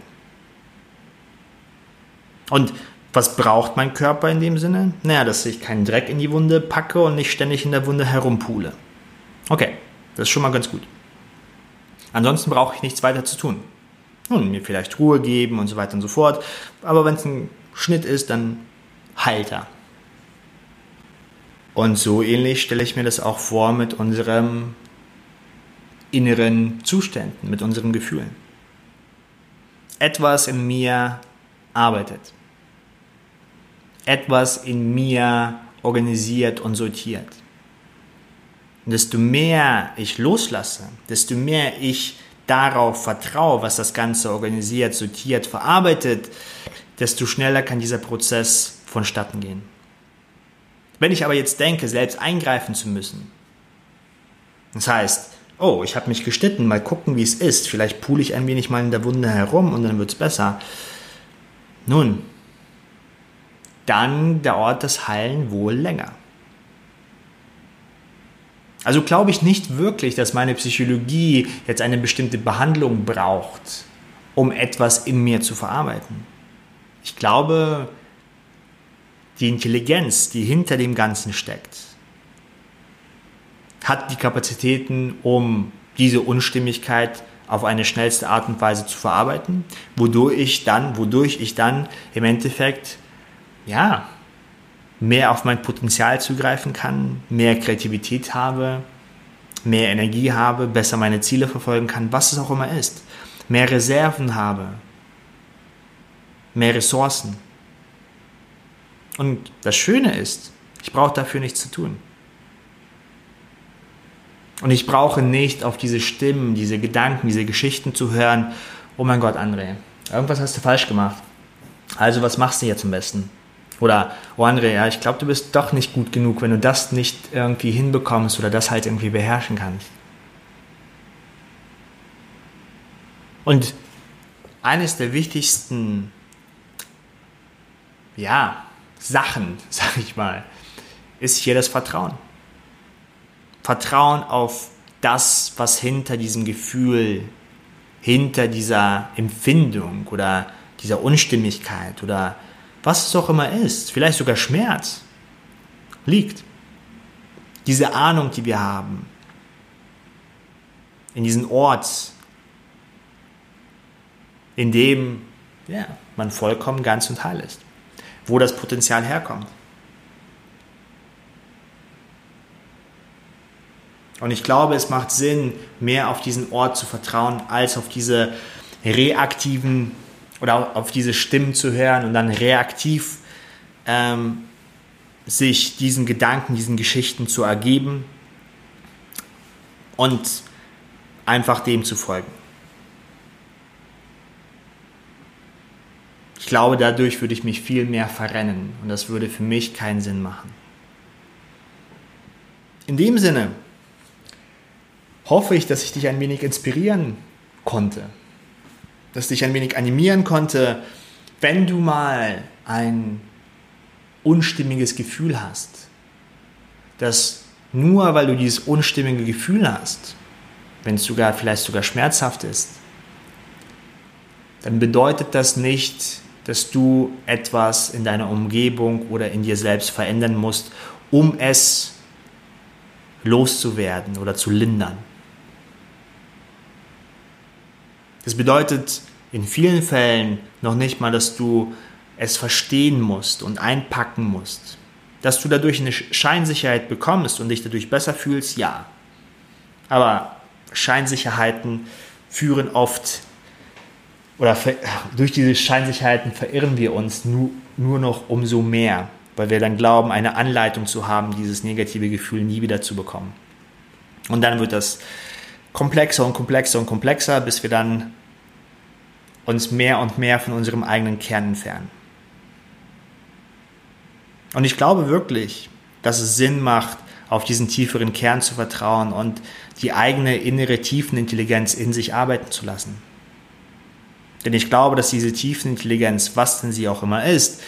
Und 2.51 2.73
was 3.13 3.37
braucht 3.37 3.77
mein 3.77 3.95
Körper 3.95 4.31
in 4.31 4.41
dem 4.41 4.59
Sinne? 4.59 4.93
Naja, 5.03 5.25
dass 5.25 5.47
ich 5.47 5.61
keinen 5.61 5.85
Dreck 5.85 6.09
in 6.09 6.19
die 6.19 6.31
Wunde 6.31 6.61
packe 6.61 7.01
und 7.03 7.15
nicht 7.15 7.31
ständig 7.31 7.65
in 7.65 7.73
der 7.73 7.87
Wunde 7.87 8.05
herumpule. 8.05 8.73
Okay, 9.49 9.77
das 10.15 10.25
ist 10.25 10.29
schon 10.29 10.43
mal 10.43 10.53
ganz 10.53 10.71
gut. 10.71 10.83
Ansonsten 12.13 12.51
brauche 12.51 12.75
ich 12.77 12.83
nichts 12.83 13.03
weiter 13.03 13.25
zu 13.25 13.37
tun. 13.37 13.61
Nun, 14.29 14.51
mir 14.51 14.63
vielleicht 14.63 14.99
Ruhe 14.99 15.21
geben 15.21 15.59
und 15.59 15.69
so 15.69 15.77
weiter 15.77 15.95
und 15.95 16.03
so 16.03 16.09
fort. 16.09 16.45
Aber 16.83 17.05
wenn 17.05 17.15
es 17.15 17.25
ein 17.25 17.49
Schnitt 17.75 18.05
ist, 18.05 18.29
dann 18.31 18.59
heilt 19.19 19.53
er. 19.53 19.67
Und 21.75 21.97
so 21.97 22.23
ähnlich 22.23 22.63
stelle 22.63 22.83
ich 22.83 22.97
mir 22.97 23.05
das 23.05 23.21
auch 23.21 23.39
vor 23.39 23.73
mit 23.73 23.95
unserem 23.95 24.75
inneren 26.11 26.85
Zuständen, 26.85 27.49
mit 27.49 27.63
unseren 27.63 27.93
Gefühlen 27.93 28.48
etwas 29.99 30.49
in 30.49 30.67
mir 30.67 31.21
arbeitet. 31.75 32.33
Etwas 34.05 34.59
in 34.59 34.95
mir 34.95 35.61
organisiert 35.83 36.61
und 36.61 36.75
sortiert. 36.75 37.29
Und 38.85 38.93
desto 38.93 39.19
mehr 39.19 39.93
ich 39.97 40.19
loslasse, 40.19 40.89
desto 41.09 41.35
mehr 41.35 41.79
ich 41.81 42.19
darauf 42.47 43.05
vertraue, 43.05 43.61
was 43.63 43.77
das 43.77 43.93
Ganze 43.93 44.33
organisiert, 44.33 44.95
sortiert, 44.95 45.47
verarbeitet, 45.47 46.31
desto 46.99 47.27
schneller 47.27 47.63
kann 47.63 47.81
dieser 47.81 47.99
Prozess 47.99 48.79
vonstatten 48.87 49.41
gehen. 49.41 49.63
Wenn 50.99 51.13
ich 51.13 51.25
aber 51.25 51.35
jetzt 51.35 51.61
denke, 51.61 51.87
selbst 51.87 52.19
eingreifen 52.19 52.75
zu 52.75 52.89
müssen, 52.89 53.31
das 54.73 54.89
heißt, 54.89 55.38
oh, 55.59 55.83
ich 55.85 55.97
habe 55.97 56.09
mich 56.09 56.25
geschnitten, 56.25 56.67
mal 56.67 56.83
gucken, 56.83 57.17
wie 57.17 57.23
es 57.23 57.35
ist. 57.35 57.69
Vielleicht 57.69 58.01
pule 58.01 58.23
ich 58.23 58.35
ein 58.35 58.47
wenig 58.47 58.71
mal 58.71 58.83
in 58.83 58.91
der 58.91 59.05
Wunde 59.05 59.29
herum 59.29 59.73
und 59.73 59.83
dann 59.83 59.99
wird 59.99 60.11
es 60.11 60.17
besser. 60.17 60.61
Nun, 61.87 62.23
dann 63.87 64.43
dauert 64.43 64.83
das 64.83 65.09
Heilen 65.09 65.51
wohl 65.51 65.75
länger. 65.75 66.13
Also 68.85 69.03
glaube 69.03 69.31
ich 69.31 69.43
nicht 69.43 69.77
wirklich, 69.77 70.15
dass 70.15 70.35
meine 70.35 70.55
Psychologie 70.55 71.49
jetzt 71.67 71.83
eine 71.83 71.99
bestimmte 71.99 72.39
Behandlung 72.39 73.05
braucht, 73.05 73.85
um 74.35 74.53
etwas 74.53 75.07
in 75.07 75.25
mir 75.25 75.41
zu 75.41 75.55
verarbeiten. 75.55 76.27
Ich 77.03 77.17
glaube, 77.17 77.89
die 79.41 79.49
Intelligenz, 79.49 80.31
die 80.31 80.45
hinter 80.45 80.77
dem 80.77 80.95
Ganzen 80.95 81.33
steckt, 81.33 81.88
hat 83.85 84.11
die 84.11 84.17
Kapazitäten, 84.17 85.15
um 85.23 85.73
diese 85.99 86.21
Unstimmigkeit 86.21 87.23
auf 87.47 87.65
eine 87.65 87.85
schnellste 87.85 88.29
Art 88.29 88.49
und 88.49 88.61
Weise 88.61 88.87
zu 88.87 88.99
verarbeiten, 88.99 89.65
wodurch 89.97 90.39
ich 90.39 90.65
dann, 90.65 90.97
wodurch 90.97 91.41
ich 91.41 91.55
dann 91.55 91.89
im 92.15 92.25
Endeffekt 92.25 92.99
ja 93.67 94.07
mehr 95.01 95.31
auf 95.31 95.45
mein 95.45 95.63
Potenzial 95.63 96.21
zugreifen 96.21 96.73
kann, 96.73 97.23
mehr 97.31 97.59
Kreativität 97.59 98.35
habe, 98.35 98.83
mehr 99.65 99.91
Energie 99.91 100.33
habe, 100.33 100.67
besser 100.67 100.97
meine 100.97 101.21
Ziele 101.21 101.49
verfolgen 101.49 101.87
kann, 101.87 102.13
was 102.13 102.33
es 102.33 102.39
auch 102.39 102.51
immer 102.51 102.71
ist, 102.71 103.03
mehr 103.49 103.71
Reserven 103.71 104.35
habe, 104.35 104.69
mehr 106.55 106.75
Ressourcen. 106.75 107.37
Und 109.17 109.51
das 109.63 109.77
Schöne 109.77 110.17
ist, 110.17 110.53
ich 110.83 110.93
brauche 110.93 111.15
dafür 111.15 111.41
nichts 111.41 111.61
zu 111.61 111.71
tun. 111.71 111.97
Und 114.61 114.71
ich 114.71 114.87
brauche 114.87 115.23
nicht 115.23 115.63
auf 115.63 115.77
diese 115.77 116.01
Stimmen, 116.01 116.55
diese 116.55 116.79
Gedanken, 116.79 117.29
diese 117.29 117.45
Geschichten 117.45 117.95
zu 117.95 118.13
hören, 118.13 118.53
oh 118.97 119.05
mein 119.05 119.21
Gott, 119.21 119.37
André, 119.37 119.77
irgendwas 120.13 120.41
hast 120.41 120.57
du 120.57 120.61
falsch 120.61 120.89
gemacht. 120.89 121.23
Also 121.97 122.23
was 122.23 122.39
machst 122.39 122.63
du 122.63 122.67
jetzt 122.67 122.85
am 122.85 122.91
besten? 122.91 123.31
Oder, 123.81 124.13
oh 124.37 124.45
André, 124.45 124.73
ja, 124.73 124.89
ich 124.89 125.01
glaube, 125.01 125.21
du 125.21 125.27
bist 125.27 125.55
doch 125.55 125.73
nicht 125.73 125.95
gut 125.95 126.13
genug, 126.13 126.43
wenn 126.43 126.51
du 126.51 126.59
das 126.59 126.91
nicht 126.91 127.33
irgendwie 127.33 127.71
hinbekommst 127.71 128.39
oder 128.39 128.51
das 128.51 128.71
halt 128.71 128.87
irgendwie 128.87 129.11
beherrschen 129.11 129.57
kannst. 129.57 129.87
Und 133.45 133.75
eines 134.63 134.97
der 134.97 135.13
wichtigsten, 135.13 136.13
ja, 138.17 138.65
Sachen, 138.99 139.57
sag 139.71 139.97
ich 139.97 140.17
mal, 140.17 140.45
ist 141.21 141.37
hier 141.37 141.55
das 141.55 141.69
Vertrauen. 141.69 142.13
Vertrauen 143.69 144.23
auf 144.23 144.71
das, 145.03 145.53
was 145.59 145.79
hinter 145.79 146.17
diesem 146.17 146.47
Gefühl, 146.47 147.29
hinter 148.01 148.49
dieser 148.49 149.11
Empfindung 149.17 150.07
oder 150.07 150.47
dieser 150.81 151.03
Unstimmigkeit 151.03 152.03
oder 152.03 152.37
was 152.83 153.09
es 153.09 153.15
auch 153.15 153.29
immer 153.29 153.51
ist, 153.51 153.93
vielleicht 153.93 154.17
sogar 154.17 154.37
Schmerz, 154.37 155.03
liegt. 156.07 156.45
Diese 157.67 157.95
Ahnung, 157.95 158.31
die 158.31 158.47
wir 158.47 158.59
haben, 158.59 159.05
in 161.13 161.25
diesen 161.25 161.45
Ort, 161.51 162.13
in 164.57 164.73
dem 164.73 165.27
ja, 165.67 165.89
man 166.17 166.31
vollkommen 166.31 166.83
ganz 166.83 167.11
und 167.11 167.23
heil 167.23 167.41
ist, 167.41 167.61
wo 168.25 168.39
das 168.39 168.57
Potenzial 168.57 169.05
herkommt. 169.05 169.47
Und 174.21 174.31
ich 174.31 174.43
glaube, 174.43 174.75
es 174.75 174.91
macht 174.91 175.11
Sinn, 175.11 175.53
mehr 175.81 176.09
auf 176.09 176.21
diesen 176.21 176.51
Ort 176.53 176.77
zu 176.77 176.87
vertrauen, 176.87 177.43
als 177.49 177.77
auf 177.77 177.89
diese 177.89 178.33
reaktiven 178.85 179.93
oder 180.41 180.77
auf 180.77 180.91
diese 180.91 181.15
Stimmen 181.15 181.55
zu 181.55 181.73
hören 181.73 182.05
und 182.05 182.15
dann 182.15 182.29
reaktiv 182.29 183.19
ähm, 183.87 184.45
sich 185.27 185.77
diesen 185.77 186.07
Gedanken, 186.07 186.55
diesen 186.55 186.77
Geschichten 186.77 187.29
zu 187.29 187.43
ergeben 187.43 188.05
und 189.97 190.43
einfach 191.27 191.61
dem 191.61 191.85
zu 191.85 191.97
folgen. 191.97 192.31
Ich 196.41 196.47
glaube, 196.47 196.77
dadurch 196.77 197.21
würde 197.21 197.35
ich 197.35 197.45
mich 197.45 197.61
viel 197.61 197.85
mehr 197.85 198.09
verrennen 198.09 198.73
und 198.83 198.89
das 198.89 199.09
würde 199.09 199.29
für 199.29 199.43
mich 199.43 199.75
keinen 199.75 200.01
Sinn 200.01 200.23
machen. 200.23 200.51
In 202.87 202.97
dem 202.97 203.19
Sinne 203.19 203.51
hoffe 205.29 205.55
ich, 205.55 205.67
dass 205.67 205.83
ich 205.85 205.93
dich 205.93 206.09
ein 206.09 206.21
wenig 206.21 206.43
inspirieren 206.43 207.17
konnte, 207.65 208.05
dass 209.13 209.29
dich 209.29 209.45
ein 209.45 209.55
wenig 209.55 209.77
animieren 209.77 210.25
konnte, 210.25 210.83
wenn 211.41 211.67
du 211.67 211.79
mal 211.79 212.43
ein 212.65 213.21
unstimmiges 214.25 214.97
Gefühl 214.97 215.41
hast, 215.41 215.89
dass 216.99 217.45
nur 217.73 218.15
weil 218.15 218.27
du 218.27 218.37
dieses 218.37 218.61
unstimmige 218.61 219.25
Gefühl 219.25 219.71
hast, 219.71 220.15
wenn 220.85 220.97
es 220.97 221.05
sogar 221.05 221.33
vielleicht 221.33 221.65
sogar 221.65 221.83
schmerzhaft 221.83 222.45
ist, 222.45 222.71
dann 224.63 224.79
bedeutet 224.79 225.35
das 225.35 225.57
nicht, 225.57 226.21
dass 226.45 226.71
du 226.71 227.13
etwas 227.27 227.91
in 227.91 228.05
deiner 228.05 228.31
Umgebung 228.31 229.09
oder 229.11 229.31
in 229.31 229.43
dir 229.43 229.57
selbst 229.57 229.91
verändern 229.91 230.35
musst, 230.35 230.73
um 231.11 231.39
es 231.39 231.95
loszuwerden 233.23 234.17
oder 234.17 234.35
zu 234.35 234.51
lindern. 234.51 234.97
Das 238.29 238.37
bedeutet 238.37 239.01
in 239.33 239.43
vielen 239.43 239.83
Fällen 239.83 240.39
noch 240.61 240.75
nicht 240.75 241.01
mal, 241.01 241.11
dass 241.11 241.39
du 241.39 241.73
es 242.19 242.37
verstehen 242.37 243.01
musst 243.01 243.43
und 243.43 243.59
einpacken 243.59 244.23
musst. 244.23 244.77
Dass 245.23 245.41
du 245.41 245.49
dadurch 245.49 245.81
eine 245.81 245.93
Scheinsicherheit 245.93 246.91
bekommst 246.91 247.41
und 247.41 247.49
dich 247.49 247.63
dadurch 247.63 247.89
besser 247.89 248.13
fühlst, 248.13 248.59
ja. 248.59 248.85
Aber 249.89 250.37
Scheinsicherheiten 250.75 251.87
führen 252.29 252.69
oft 252.69 253.21
oder 254.37 254.55
durch 255.17 255.33
diese 255.33 255.55
Scheinsicherheiten 255.55 256.33
verirren 256.33 256.77
wir 256.77 256.93
uns 256.93 257.25
nur, 257.25 257.49
nur 257.79 257.99
noch 257.99 258.29
umso 258.29 258.61
mehr, 258.61 259.09
weil 259.37 259.49
wir 259.49 259.59
dann 259.59 259.79
glauben, 259.79 260.13
eine 260.13 260.37
Anleitung 260.37 260.85
zu 260.85 261.09
haben, 261.09 261.35
dieses 261.35 261.65
negative 261.65 262.11
Gefühl 262.11 262.43
nie 262.43 262.61
wieder 262.61 262.83
zu 262.83 262.95
bekommen. 262.95 263.33
Und 264.29 264.43
dann 264.43 264.61
wird 264.61 264.75
das 264.75 264.99
komplexer 265.79 266.27
und 266.27 266.33
komplexer 266.33 266.81
und 266.81 266.87
komplexer, 266.87 267.41
bis 267.41 267.63
wir 267.63 267.71
dann 267.71 268.13
uns 269.47 269.71
mehr 269.71 270.01
und 270.01 270.19
mehr 270.19 270.41
von 270.41 270.55
unserem 270.55 270.83
eigenen 270.83 271.21
Kern 271.21 271.45
entfernen. 271.51 271.89
Und 274.55 274.65
ich 274.65 274.77
glaube 274.77 275.07
wirklich, 275.09 275.71
dass 276.03 276.19
es 276.19 276.37
Sinn 276.37 276.61
macht, 276.61 276.99
auf 277.31 277.45
diesen 277.45 277.69
tieferen 277.69 278.13
Kern 278.13 278.43
zu 278.43 278.57
vertrauen 278.57 279.13
und 279.13 279.41
die 279.81 279.93
eigene 279.93 280.39
innere 280.39 280.81
Tiefenintelligenz 280.81 281.75
in 281.75 281.93
sich 281.93 282.13
arbeiten 282.13 282.51
zu 282.51 282.67
lassen. 282.67 283.01
Denn 284.45 284.55
ich 284.55 284.71
glaube, 284.71 284.97
dass 284.97 285.11
diese 285.11 285.33
Tiefenintelligenz, 285.33 286.33
was 286.35 286.61
denn 286.61 286.73
sie 286.73 286.89
auch 286.89 287.05
immer 287.05 287.25
ist, 287.25 287.63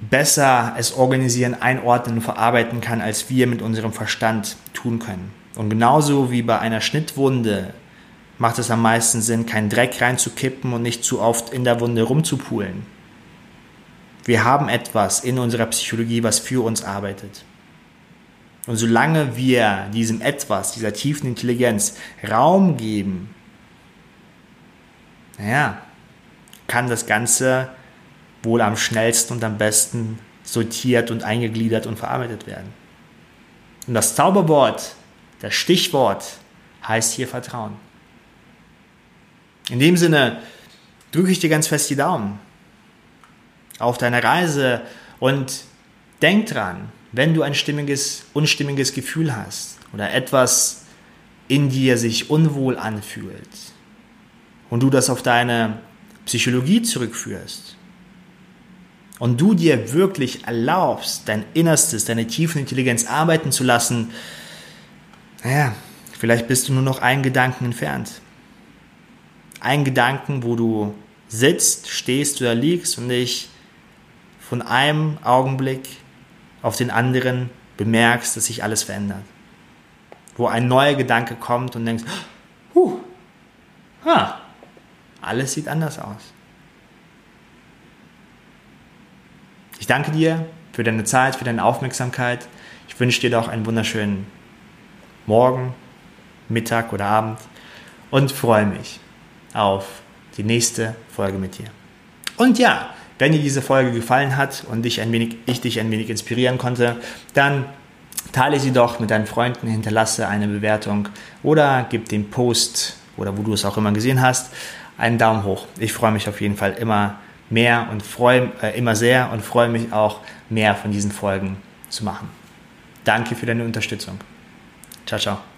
besser 0.00 0.74
es 0.78 0.94
organisieren, 0.94 1.60
einordnen 1.60 2.16
und 2.16 2.22
verarbeiten 2.22 2.80
kann, 2.80 3.02
als 3.02 3.28
wir 3.28 3.46
mit 3.48 3.60
unserem 3.60 3.92
Verstand 3.92 4.56
tun 4.72 4.98
können. 4.98 5.43
Und 5.56 5.70
genauso 5.70 6.30
wie 6.30 6.42
bei 6.42 6.58
einer 6.58 6.80
Schnittwunde 6.80 7.74
macht 8.38 8.58
es 8.58 8.70
am 8.70 8.82
meisten 8.82 9.22
Sinn, 9.22 9.46
keinen 9.46 9.70
Dreck 9.70 10.00
reinzukippen 10.00 10.72
und 10.72 10.82
nicht 10.82 11.04
zu 11.04 11.20
oft 11.20 11.50
in 11.52 11.64
der 11.64 11.80
Wunde 11.80 12.02
rumzupulen. 12.02 12.86
Wir 14.24 14.44
haben 14.44 14.68
etwas 14.68 15.20
in 15.22 15.38
unserer 15.38 15.66
Psychologie, 15.66 16.22
was 16.22 16.38
für 16.38 16.64
uns 16.64 16.82
arbeitet. 16.82 17.44
Und 18.66 18.76
solange 18.76 19.36
wir 19.36 19.88
diesem 19.92 20.22
etwas, 20.22 20.72
dieser 20.72 20.94
tiefen 20.94 21.26
Intelligenz 21.28 21.96
Raum 22.28 22.76
geben, 22.76 23.34
naja, 25.38 25.82
kann 26.66 26.88
das 26.88 27.06
Ganze 27.06 27.68
wohl 28.42 28.62
am 28.62 28.76
schnellsten 28.76 29.34
und 29.34 29.44
am 29.44 29.58
besten 29.58 30.18
sortiert 30.42 31.10
und 31.10 31.22
eingegliedert 31.22 31.86
und 31.86 31.98
verarbeitet 31.98 32.46
werden. 32.46 32.72
Und 33.86 33.94
das 33.94 34.14
Zauberwort, 34.14 34.94
das 35.40 35.54
Stichwort 35.54 36.24
heißt 36.86 37.14
hier 37.14 37.28
Vertrauen. 37.28 37.76
In 39.70 39.78
dem 39.78 39.96
Sinne 39.96 40.42
drücke 41.12 41.30
ich 41.30 41.38
dir 41.38 41.48
ganz 41.48 41.66
fest 41.66 41.88
die 41.90 41.96
Daumen 41.96 42.38
auf 43.78 43.98
deiner 43.98 44.22
Reise 44.22 44.82
und 45.20 45.64
denk 46.22 46.46
dran, 46.46 46.92
wenn 47.12 47.34
du 47.34 47.42
ein 47.42 47.54
stimmiges, 47.54 48.26
unstimmiges 48.32 48.92
Gefühl 48.92 49.34
hast 49.34 49.78
oder 49.92 50.12
etwas 50.12 50.84
in 51.48 51.70
dir 51.70 51.98
sich 51.98 52.30
unwohl 52.30 52.76
anfühlt 52.76 53.48
und 54.70 54.82
du 54.82 54.90
das 54.90 55.10
auf 55.10 55.22
deine 55.22 55.78
Psychologie 56.26 56.82
zurückführst 56.82 57.76
und 59.18 59.40
du 59.40 59.54
dir 59.54 59.92
wirklich 59.92 60.46
erlaubst, 60.46 61.28
dein 61.28 61.44
Innerstes, 61.54 62.04
deine 62.04 62.26
tiefen 62.26 62.58
Intelligenz 62.58 63.06
arbeiten 63.06 63.52
zu 63.52 63.62
lassen, 63.62 64.10
naja, 65.44 65.74
Vielleicht 66.24 66.48
bist 66.48 66.68
du 66.68 66.72
nur 66.72 66.80
noch 66.80 67.02
einen 67.02 67.22
Gedanken 67.22 67.66
entfernt. 67.66 68.22
Ein 69.60 69.84
Gedanken, 69.84 70.42
wo 70.42 70.56
du 70.56 70.94
sitzt, 71.28 71.90
stehst 71.90 72.40
oder 72.40 72.54
liegst 72.54 72.96
und 72.96 73.10
dich 73.10 73.50
von 74.40 74.62
einem 74.62 75.18
Augenblick 75.22 75.86
auf 76.62 76.76
den 76.76 76.90
anderen 76.90 77.50
bemerkst, 77.76 78.38
dass 78.38 78.46
sich 78.46 78.62
alles 78.62 78.84
verändert. 78.84 79.22
Wo 80.38 80.46
ein 80.46 80.66
neuer 80.66 80.94
Gedanke 80.94 81.34
kommt 81.34 81.76
und 81.76 81.84
denkst, 81.84 82.04
huh, 82.74 83.00
ah, 84.06 84.36
alles 85.20 85.52
sieht 85.52 85.68
anders 85.68 85.98
aus. 85.98 86.32
Ich 89.78 89.86
danke 89.86 90.10
dir 90.10 90.46
für 90.72 90.84
deine 90.84 91.04
Zeit, 91.04 91.36
für 91.36 91.44
deine 91.44 91.64
Aufmerksamkeit. 91.64 92.48
Ich 92.88 92.98
wünsche 92.98 93.20
dir 93.20 93.28
doch 93.28 93.48
einen 93.48 93.66
wunderschönen 93.66 94.26
Morgen, 95.26 95.74
Mittag 96.48 96.92
oder 96.92 97.06
Abend 97.06 97.38
und 98.10 98.32
freue 98.32 98.66
mich 98.66 99.00
auf 99.54 100.02
die 100.36 100.42
nächste 100.42 100.94
Folge 101.10 101.38
mit 101.38 101.58
dir. 101.58 101.66
Und 102.36 102.58
ja, 102.58 102.90
wenn 103.18 103.32
dir 103.32 103.40
diese 103.40 103.62
Folge 103.62 103.92
gefallen 103.92 104.36
hat 104.36 104.64
und 104.70 104.82
dich 104.82 105.00
ein 105.00 105.12
wenig, 105.12 105.36
ich 105.46 105.60
dich 105.60 105.78
ein 105.80 105.90
wenig 105.90 106.10
inspirieren 106.10 106.58
konnte, 106.58 106.96
dann 107.32 107.66
teile 108.32 108.58
sie 108.58 108.72
doch 108.72 108.98
mit 108.98 109.10
deinen 109.10 109.26
Freunden, 109.26 109.68
hinterlasse 109.68 110.26
eine 110.26 110.48
Bewertung 110.48 111.08
oder 111.42 111.86
gib 111.88 112.08
dem 112.08 112.30
Post 112.30 112.96
oder 113.16 113.36
wo 113.38 113.42
du 113.42 113.52
es 113.52 113.64
auch 113.64 113.76
immer 113.76 113.92
gesehen 113.92 114.20
hast, 114.20 114.52
einen 114.98 115.18
Daumen 115.18 115.44
hoch. 115.44 115.66
Ich 115.78 115.92
freue 115.92 116.10
mich 116.10 116.28
auf 116.28 116.40
jeden 116.40 116.56
Fall 116.56 116.72
immer 116.72 117.16
mehr 117.50 117.88
und 117.90 118.02
freue 118.02 118.50
äh, 118.62 118.76
immer 118.76 118.96
sehr 118.96 119.30
und 119.32 119.42
freue 119.42 119.68
mich 119.68 119.92
auch 119.92 120.20
mehr 120.48 120.74
von 120.74 120.90
diesen 120.90 121.12
Folgen 121.12 121.56
zu 121.88 122.04
machen. 122.04 122.28
Danke 123.04 123.34
für 123.36 123.46
deine 123.46 123.64
Unterstützung. 123.64 124.18
Ciao 125.04 125.18
ciao. 125.18 125.53